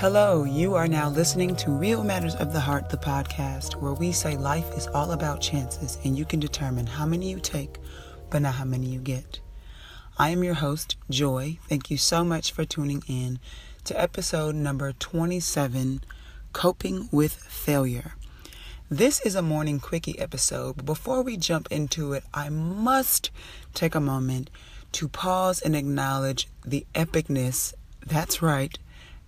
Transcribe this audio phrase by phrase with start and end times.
[0.00, 4.12] Hello, you are now listening to Real Matters of the Heart, the podcast, where we
[4.12, 7.76] say life is all about chances and you can determine how many you take,
[8.30, 9.40] but not how many you get.
[10.16, 11.58] I am your host, Joy.
[11.68, 13.40] Thank you so much for tuning in
[13.84, 16.02] to episode number 27
[16.54, 18.14] Coping with Failure.
[18.88, 23.30] This is a morning quickie episode, but before we jump into it, I must
[23.74, 24.48] take a moment
[24.92, 27.74] to pause and acknowledge the epicness,
[28.06, 28.78] that's right,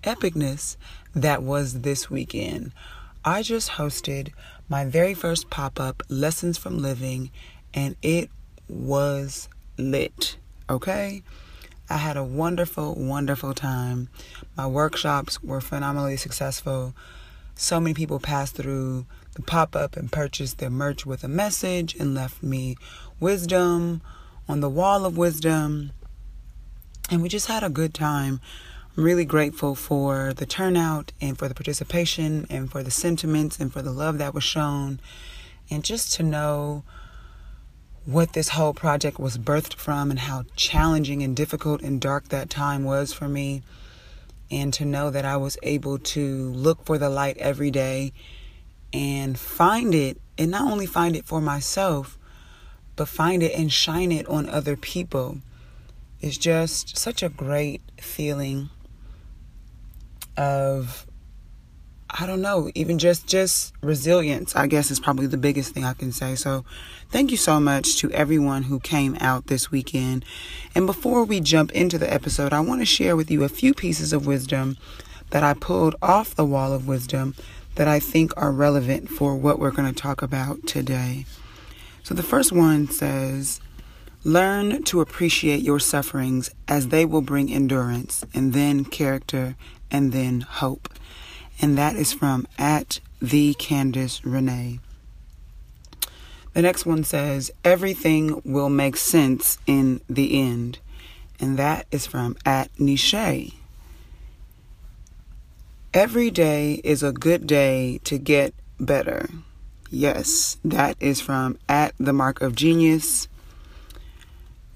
[0.03, 0.77] epicness
[1.15, 2.73] that was this weekend.
[3.25, 4.33] I just hosted
[4.69, 7.31] my very first pop up, Lessons from Living,
[7.73, 8.31] and it
[8.69, 10.37] was lit.
[10.69, 11.23] Okay?
[11.89, 14.09] I had a wonderful, wonderful time.
[14.57, 16.95] My workshops were phenomenally successful.
[17.55, 21.95] So many people passed through the pop up and purchased their merch with a message
[21.95, 22.77] and left me
[23.21, 24.01] wisdom
[24.49, 25.93] on the wall of wisdom.
[27.11, 28.41] And we just had a good time.
[28.95, 33.73] I'm really grateful for the turnout and for the participation and for the sentiments and
[33.73, 35.01] for the love that was shown.
[35.71, 36.85] And just to know
[38.05, 42.51] what this whole project was birthed from and how challenging and difficult and dark that
[42.51, 43.63] time was for me.
[44.51, 48.13] And to know that I was able to look for the light every day
[48.93, 52.19] and find it, and not only find it for myself,
[52.97, 55.39] but find it and shine it on other people
[56.21, 58.69] is just such a great feeling
[60.37, 61.07] of
[62.15, 65.95] I don't know, even just just resilience, I guess is probably the biggest thing I
[65.95, 66.35] can say.
[66.35, 66.63] So,
[67.09, 70.27] thank you so much to everyone who came out this weekend.
[70.75, 73.73] And before we jump into the episode, I want to share with you a few
[73.73, 74.77] pieces of wisdom
[75.31, 77.35] that I pulled off the wall of wisdom
[77.77, 81.25] that I think are relevant for what we're going to talk about today.
[82.03, 83.59] So, the first one says,
[84.23, 89.57] Learn to appreciate your sufferings as they will bring endurance and then character
[89.93, 90.89] and then hope.
[91.61, 94.81] And that is from at the Candace Renee.
[96.55, 100.81] The next one says, Everything will make sense in the end.
[101.39, 103.55] And that is from at Nishay.
[105.95, 109.29] Every day is a good day to get better.
[109.91, 113.29] Yes, that is from at the mark of genius.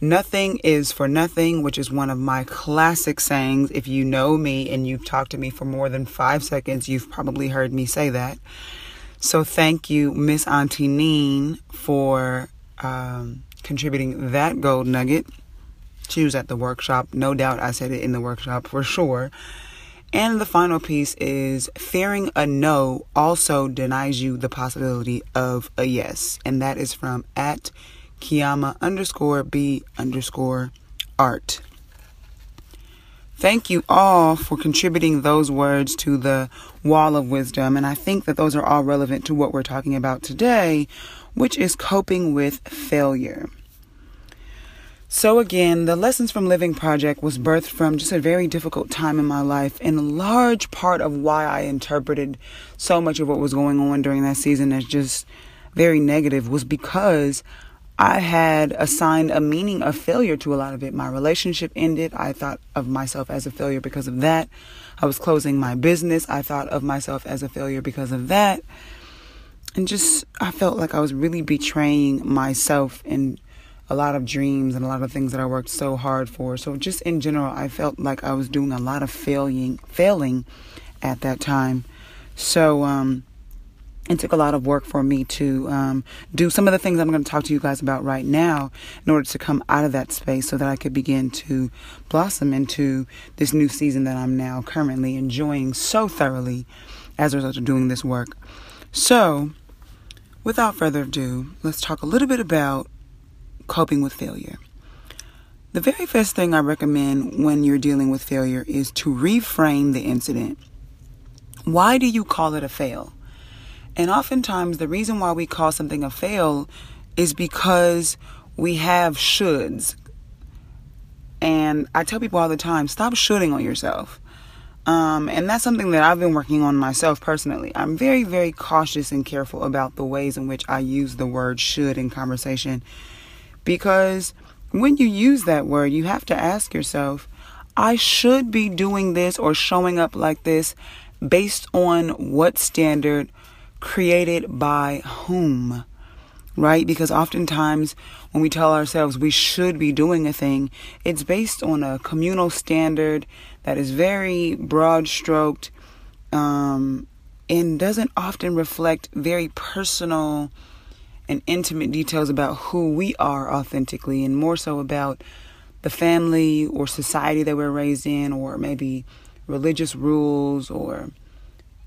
[0.00, 3.70] Nothing is for nothing, which is one of my classic sayings.
[3.70, 7.10] If you know me and you've talked to me for more than five seconds, you've
[7.10, 8.38] probably heard me say that.
[9.20, 12.50] So thank you, Miss Auntie Neen, for
[12.82, 15.26] um, contributing that gold nugget.
[16.10, 17.08] She was at the workshop.
[17.14, 19.30] No doubt I said it in the workshop for sure.
[20.12, 25.84] And the final piece is fearing a no also denies you the possibility of a
[25.84, 26.38] yes.
[26.44, 27.70] And that is from at
[28.20, 30.72] Kiyama underscore B underscore
[31.18, 31.60] art.
[33.38, 36.48] Thank you all for contributing those words to the
[36.82, 37.76] wall of wisdom.
[37.76, 40.88] And I think that those are all relevant to what we're talking about today,
[41.34, 43.50] which is coping with failure.
[45.08, 49.18] So, again, the Lessons from Living project was birthed from just a very difficult time
[49.18, 49.78] in my life.
[49.82, 52.38] And a large part of why I interpreted
[52.78, 55.26] so much of what was going on during that season as just
[55.74, 57.44] very negative was because
[57.98, 60.92] I had assigned a meaning of failure to a lot of it.
[60.92, 62.12] My relationship ended.
[62.14, 64.48] I thought of myself as a failure because of that.
[65.00, 66.28] I was closing my business.
[66.28, 68.62] I thought of myself as a failure because of that.
[69.74, 73.38] And just, I felt like I was really betraying myself in
[73.88, 76.56] a lot of dreams and a lot of things that I worked so hard for.
[76.56, 80.44] So just in general, I felt like I was doing a lot of failing, failing
[81.02, 81.84] at that time.
[82.34, 83.24] So, um,
[84.08, 87.00] it took a lot of work for me to um, do some of the things
[87.00, 88.70] I'm going to talk to you guys about right now
[89.04, 91.70] in order to come out of that space so that I could begin to
[92.08, 96.66] blossom into this new season that I'm now currently enjoying so thoroughly
[97.18, 98.36] as a result of doing this work.
[98.92, 99.50] So,
[100.44, 102.86] without further ado, let's talk a little bit about
[103.66, 104.58] coping with failure.
[105.72, 110.00] The very first thing I recommend when you're dealing with failure is to reframe the
[110.00, 110.58] incident.
[111.64, 113.12] Why do you call it a fail?
[113.96, 116.68] And oftentimes, the reason why we call something a fail
[117.16, 118.16] is because
[118.56, 119.96] we have shoulds.
[121.40, 124.20] And I tell people all the time stop shoulding on yourself.
[124.86, 127.72] Um, and that's something that I've been working on myself personally.
[127.74, 131.58] I'm very, very cautious and careful about the ways in which I use the word
[131.58, 132.84] should in conversation
[133.64, 134.32] because
[134.70, 137.28] when you use that word, you have to ask yourself,
[137.76, 140.74] I should be doing this or showing up like this
[141.26, 143.30] based on what standard
[143.86, 145.84] created by whom?
[146.56, 146.84] Right?
[146.84, 147.94] Because oftentimes
[148.32, 150.70] when we tell ourselves we should be doing a thing,
[151.04, 153.26] it's based on a communal standard
[153.62, 155.70] that is very broad stroked
[156.32, 157.06] um,
[157.48, 160.50] and doesn't often reflect very personal
[161.28, 165.22] and intimate details about who we are authentically, and more so about
[165.82, 169.04] the family or society that we're raised in, or maybe
[169.46, 171.10] religious rules or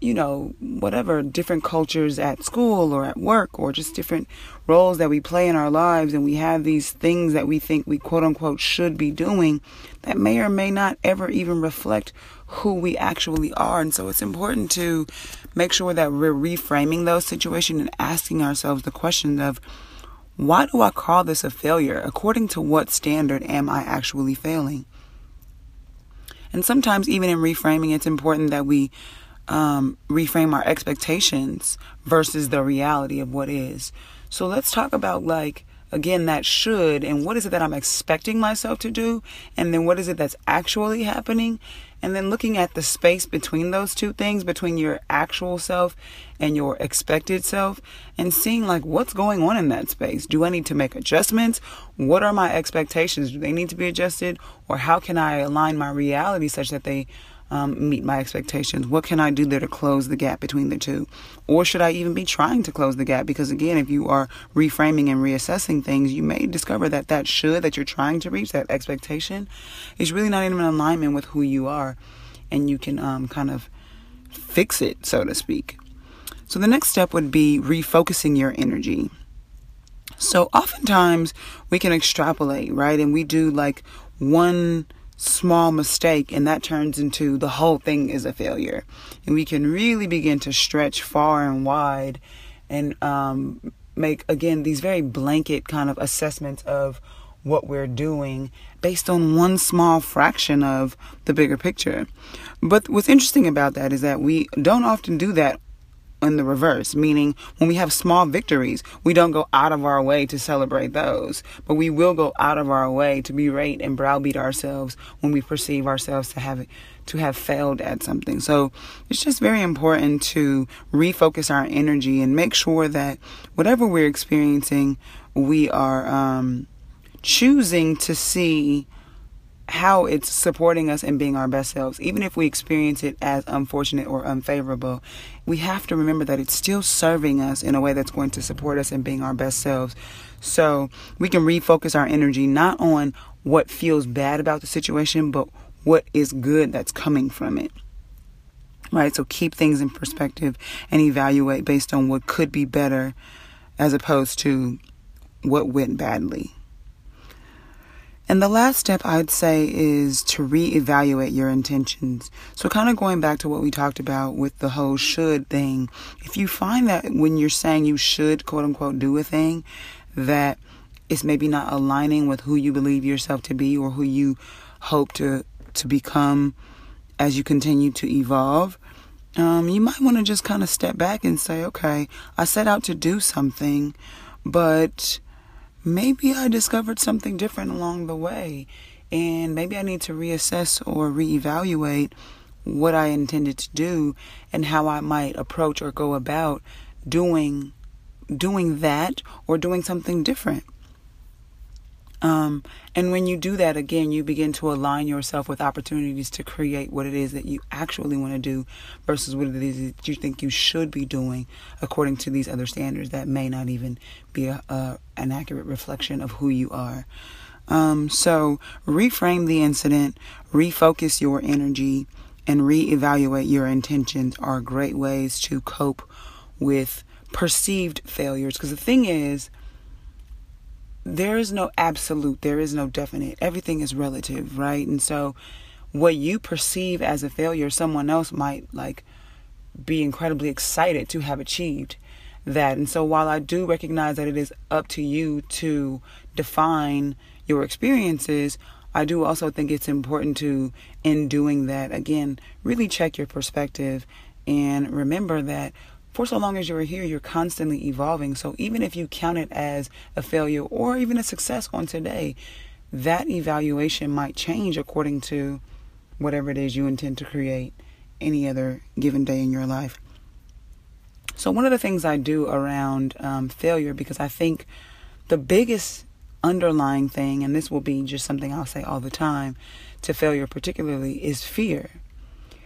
[0.01, 4.27] you know, whatever different cultures at school or at work or just different
[4.65, 7.85] roles that we play in our lives and we have these things that we think
[7.85, 9.61] we quote unquote should be doing
[10.03, 12.13] that may or may not ever even reflect
[12.47, 13.81] who we actually are.
[13.81, 15.05] And so it's important to
[15.53, 19.59] make sure that we're reframing those situations and asking ourselves the question of
[20.37, 21.99] why do I call this a failure?
[21.99, 24.85] According to what standard am I actually failing?
[26.53, 28.89] And sometimes, even in reframing, it's important that we
[29.49, 33.91] um, reframe our expectations versus the reality of what is.
[34.29, 38.39] So let's talk about, like, again, that should and what is it that I'm expecting
[38.39, 39.23] myself to do,
[39.57, 41.59] and then what is it that's actually happening,
[42.01, 45.95] and then looking at the space between those two things, between your actual self
[46.39, 47.81] and your expected self,
[48.17, 50.25] and seeing like what's going on in that space.
[50.25, 51.59] Do I need to make adjustments?
[51.97, 53.31] What are my expectations?
[53.31, 54.39] Do they need to be adjusted?
[54.67, 57.07] Or how can I align my reality such that they
[57.51, 58.87] um, meet my expectations?
[58.87, 61.07] What can I do there to close the gap between the two?
[61.47, 63.25] Or should I even be trying to close the gap?
[63.25, 67.63] Because again, if you are reframing and reassessing things, you may discover that that should
[67.63, 69.47] that you're trying to reach, that expectation,
[69.97, 71.97] is really not even in alignment with who you are.
[72.51, 73.69] And you can um, kind of
[74.31, 75.77] fix it, so to speak.
[76.47, 79.11] So the next step would be refocusing your energy.
[80.17, 81.33] So oftentimes
[81.69, 82.99] we can extrapolate, right?
[82.99, 83.83] And we do like
[84.17, 88.83] one small mistake and that turns into the whole thing is a failure.
[89.25, 92.19] And we can really begin to stretch far and wide
[92.69, 96.99] and um, make, again, these very blanket kind of assessments of
[97.43, 100.95] what we're doing based on one small fraction of
[101.25, 102.07] the bigger picture.
[102.61, 105.59] But what's interesting about that is that we don't often do that
[106.21, 110.01] in the reverse, meaning when we have small victories, we don't go out of our
[110.03, 113.95] way to celebrate those, but we will go out of our way to berate and
[113.95, 116.65] browbeat ourselves when we perceive ourselves to have
[117.05, 118.39] to have failed at something.
[118.39, 118.71] So
[119.09, 123.17] it's just very important to refocus our energy and make sure that
[123.55, 124.97] whatever we're experiencing,
[125.33, 126.67] we are um,
[127.21, 128.87] choosing to see
[129.69, 132.01] how it's supporting us and being our best selves.
[132.01, 135.03] Even if we experience it as unfortunate or unfavorable,
[135.45, 138.41] we have to remember that it's still serving us in a way that's going to
[138.41, 139.95] support us in being our best selves.
[140.41, 143.13] So we can refocus our energy not on
[143.43, 145.47] what feels bad about the situation, but
[145.83, 147.71] what is good that's coming from it.
[148.91, 149.15] Right?
[149.15, 150.57] So keep things in perspective
[150.89, 153.13] and evaluate based on what could be better
[153.77, 154.79] as opposed to
[155.43, 156.53] what went badly.
[158.29, 162.29] And the last step I'd say is to reevaluate your intentions.
[162.53, 165.89] So, kind of going back to what we talked about with the whole should thing,
[166.23, 169.63] if you find that when you're saying you should, quote unquote, do a thing,
[170.15, 170.59] that
[171.09, 174.37] it's maybe not aligning with who you believe yourself to be or who you
[174.81, 175.43] hope to,
[175.73, 176.53] to become
[177.17, 178.77] as you continue to evolve,
[179.37, 182.67] um, you might want to just kind of step back and say, okay, I set
[182.67, 183.95] out to do something,
[184.45, 185.19] but
[185.83, 188.67] maybe I discovered something different along the way.
[189.11, 192.11] And maybe I need to reassess or reevaluate
[192.63, 194.15] what I intended to do
[194.53, 196.61] and how I might approach or go about
[197.07, 197.73] doing
[198.35, 200.63] doing that or doing something different.
[202.21, 202.63] Um,
[202.95, 206.91] and when you do that, again, you begin to align yourself with opportunities to create
[206.91, 208.65] what it is that you actually want to do
[209.05, 211.47] versus what it is that you think you should be doing
[211.81, 213.97] according to these other standards that may not even
[214.33, 217.05] be a, a an accurate reflection of who you are.
[217.69, 220.17] Um, so reframe the incident,
[220.51, 222.07] refocus your energy,
[222.47, 226.01] and reevaluate your intentions are great ways to cope
[226.59, 228.55] with perceived failures.
[228.55, 229.49] Because the thing is,
[231.15, 233.37] there is no absolute, there is no definite.
[233.41, 234.87] Everything is relative, right?
[234.87, 235.35] And so
[235.91, 239.03] what you perceive as a failure, someone else might like
[239.85, 241.95] be incredibly excited to have achieved
[242.45, 242.77] that.
[242.77, 246.01] And so while I do recognize that it is up to you to
[246.35, 247.15] define
[247.47, 248.57] your experiences,
[248.93, 250.73] I do also think it's important to,
[251.03, 254.05] in doing that, again, really check your perspective
[254.47, 255.73] and remember that
[256.13, 258.35] for so long as you're here, you're constantly evolving.
[258.35, 262.35] So even if you count it as a failure or even a success on today,
[262.91, 265.61] that evaluation might change according to
[266.17, 267.73] whatever it is you intend to create
[268.19, 269.99] any other given day in your life.
[271.35, 274.65] So, one of the things I do around um, failure, because I think
[275.29, 276.05] the biggest
[276.43, 279.55] underlying thing, and this will be just something I'll say all the time
[280.01, 281.91] to failure, particularly, is fear.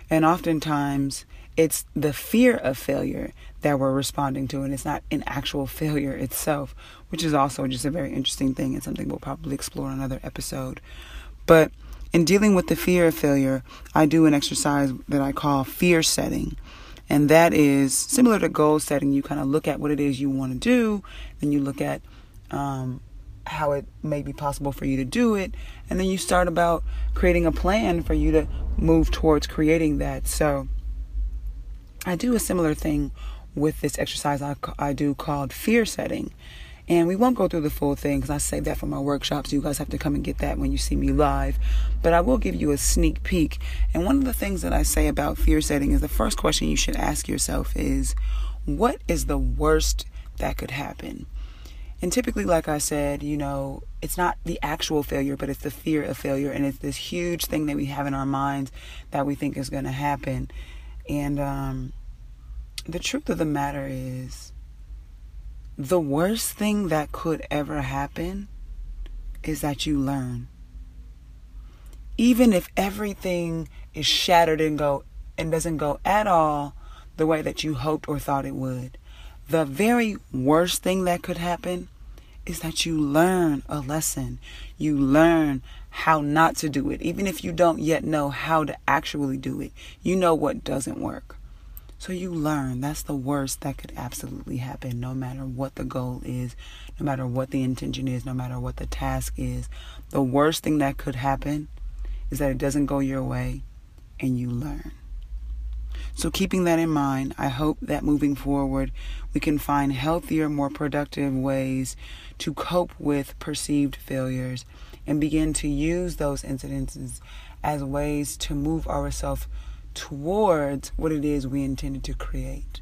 [0.09, 5.24] And oftentimes, it's the fear of failure that we're responding to, and it's not an
[5.25, 6.75] actual failure itself,
[7.10, 10.19] which is also just a very interesting thing and something we'll probably explore in another
[10.24, 10.81] episode.
[11.45, 11.72] But
[12.12, 16.03] in dealing with the fear of failure, I do an exercise that I call fear
[16.03, 16.57] setting.
[17.10, 19.13] And that is similar to goal setting.
[19.13, 21.03] You kind of look at what it is you want to do,
[21.39, 22.01] then you look at
[22.50, 23.01] um,
[23.45, 25.53] how it may be possible for you to do it,
[25.89, 26.83] and then you start about
[27.13, 30.27] creating a plan for you to move towards creating that.
[30.27, 30.67] So,
[32.05, 33.12] I do a similar thing
[33.55, 36.33] with this exercise I, I do called fear setting.
[36.89, 39.53] And we won't go through the full thing because I save that for my workshops.
[39.53, 41.57] You guys have to come and get that when you see me live.
[42.01, 43.60] But I will give you a sneak peek.
[43.93, 46.67] And one of the things that I say about fear setting is the first question
[46.67, 48.15] you should ask yourself is
[48.65, 50.05] what is the worst
[50.38, 51.25] that could happen?
[52.01, 55.72] And typically, like I said, you know, it's not the actual failure, but it's the
[55.72, 56.51] fear of failure.
[56.51, 58.74] And it's this huge thing that we have in our minds
[59.12, 60.51] that we think is going to happen.
[61.10, 61.93] And um,
[62.88, 64.51] the truth of the matter is,
[65.77, 68.48] the worst thing that could ever happen
[69.43, 70.48] is that you learn.
[72.17, 75.03] Even if everything is shattered and go
[75.38, 76.75] and doesn't go at all
[77.17, 78.98] the way that you hoped or thought it would.
[79.50, 81.89] The very worst thing that could happen
[82.45, 84.39] is that you learn a lesson.
[84.77, 85.62] You learn
[85.95, 87.00] how not to do it.
[87.03, 89.71] Even if you don't yet know how to actually do it,
[90.01, 91.38] you know what doesn't work.
[92.00, 92.81] So you learn.
[92.81, 96.55] That's the worst that could absolutely happen, no matter what the goal is,
[97.00, 99.69] no matter what the intention is, no matter what the task is.
[100.09, 101.67] The worst thing that could happen
[102.31, 103.62] is that it doesn't go your way
[104.19, 104.93] and you learn.
[106.15, 108.91] So, keeping that in mind, I hope that moving forward,
[109.33, 111.95] we can find healthier, more productive ways
[112.39, 114.65] to cope with perceived failures
[115.05, 117.19] and begin to use those incidences
[117.63, 119.47] as ways to move ourselves
[119.93, 122.81] towards what it is we intended to create.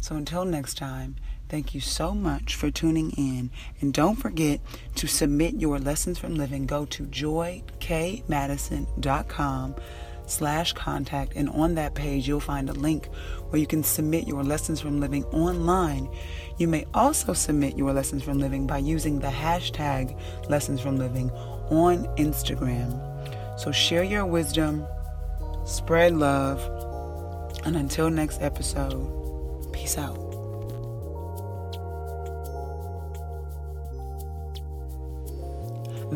[0.00, 1.16] So until next time,
[1.48, 3.50] thank you so much for tuning in.
[3.80, 4.60] And don't forget
[4.96, 6.66] to submit your lessons from living.
[6.66, 9.74] Go to joykmadison.com
[10.26, 13.06] slash contact and on that page you'll find a link
[13.48, 16.08] where you can submit your lessons from living online
[16.58, 20.18] you may also submit your lessons from living by using the hashtag
[20.48, 21.30] lessons from living
[21.70, 22.90] on instagram
[23.58, 24.86] so share your wisdom
[25.66, 26.60] spread love,
[27.64, 30.25] and until next episode, peace out.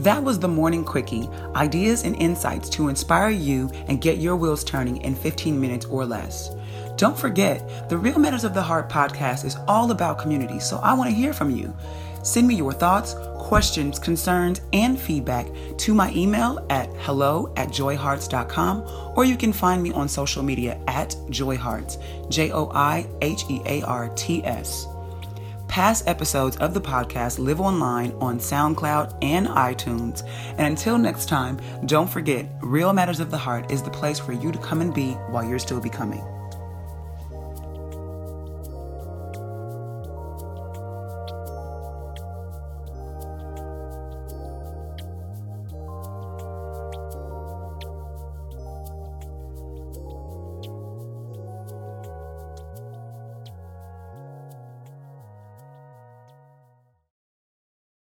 [0.00, 4.64] That was the Morning Quickie ideas and insights to inspire you and get your wheels
[4.64, 6.48] turning in 15 minutes or less.
[6.96, 10.94] Don't forget, the Real Matters of the Heart podcast is all about community, so I
[10.94, 11.76] want to hear from you.
[12.22, 19.12] Send me your thoughts, questions, concerns, and feedback to my email at hello at joihearts.com
[19.16, 21.98] or you can find me on social media at joihearts,
[22.30, 24.86] J O I H E A R T S.
[25.70, 30.28] Past episodes of the podcast live online on SoundCloud and iTunes.
[30.58, 34.32] And until next time, don't forget, Real Matters of the Heart is the place for
[34.32, 36.24] you to come and be while you're still becoming.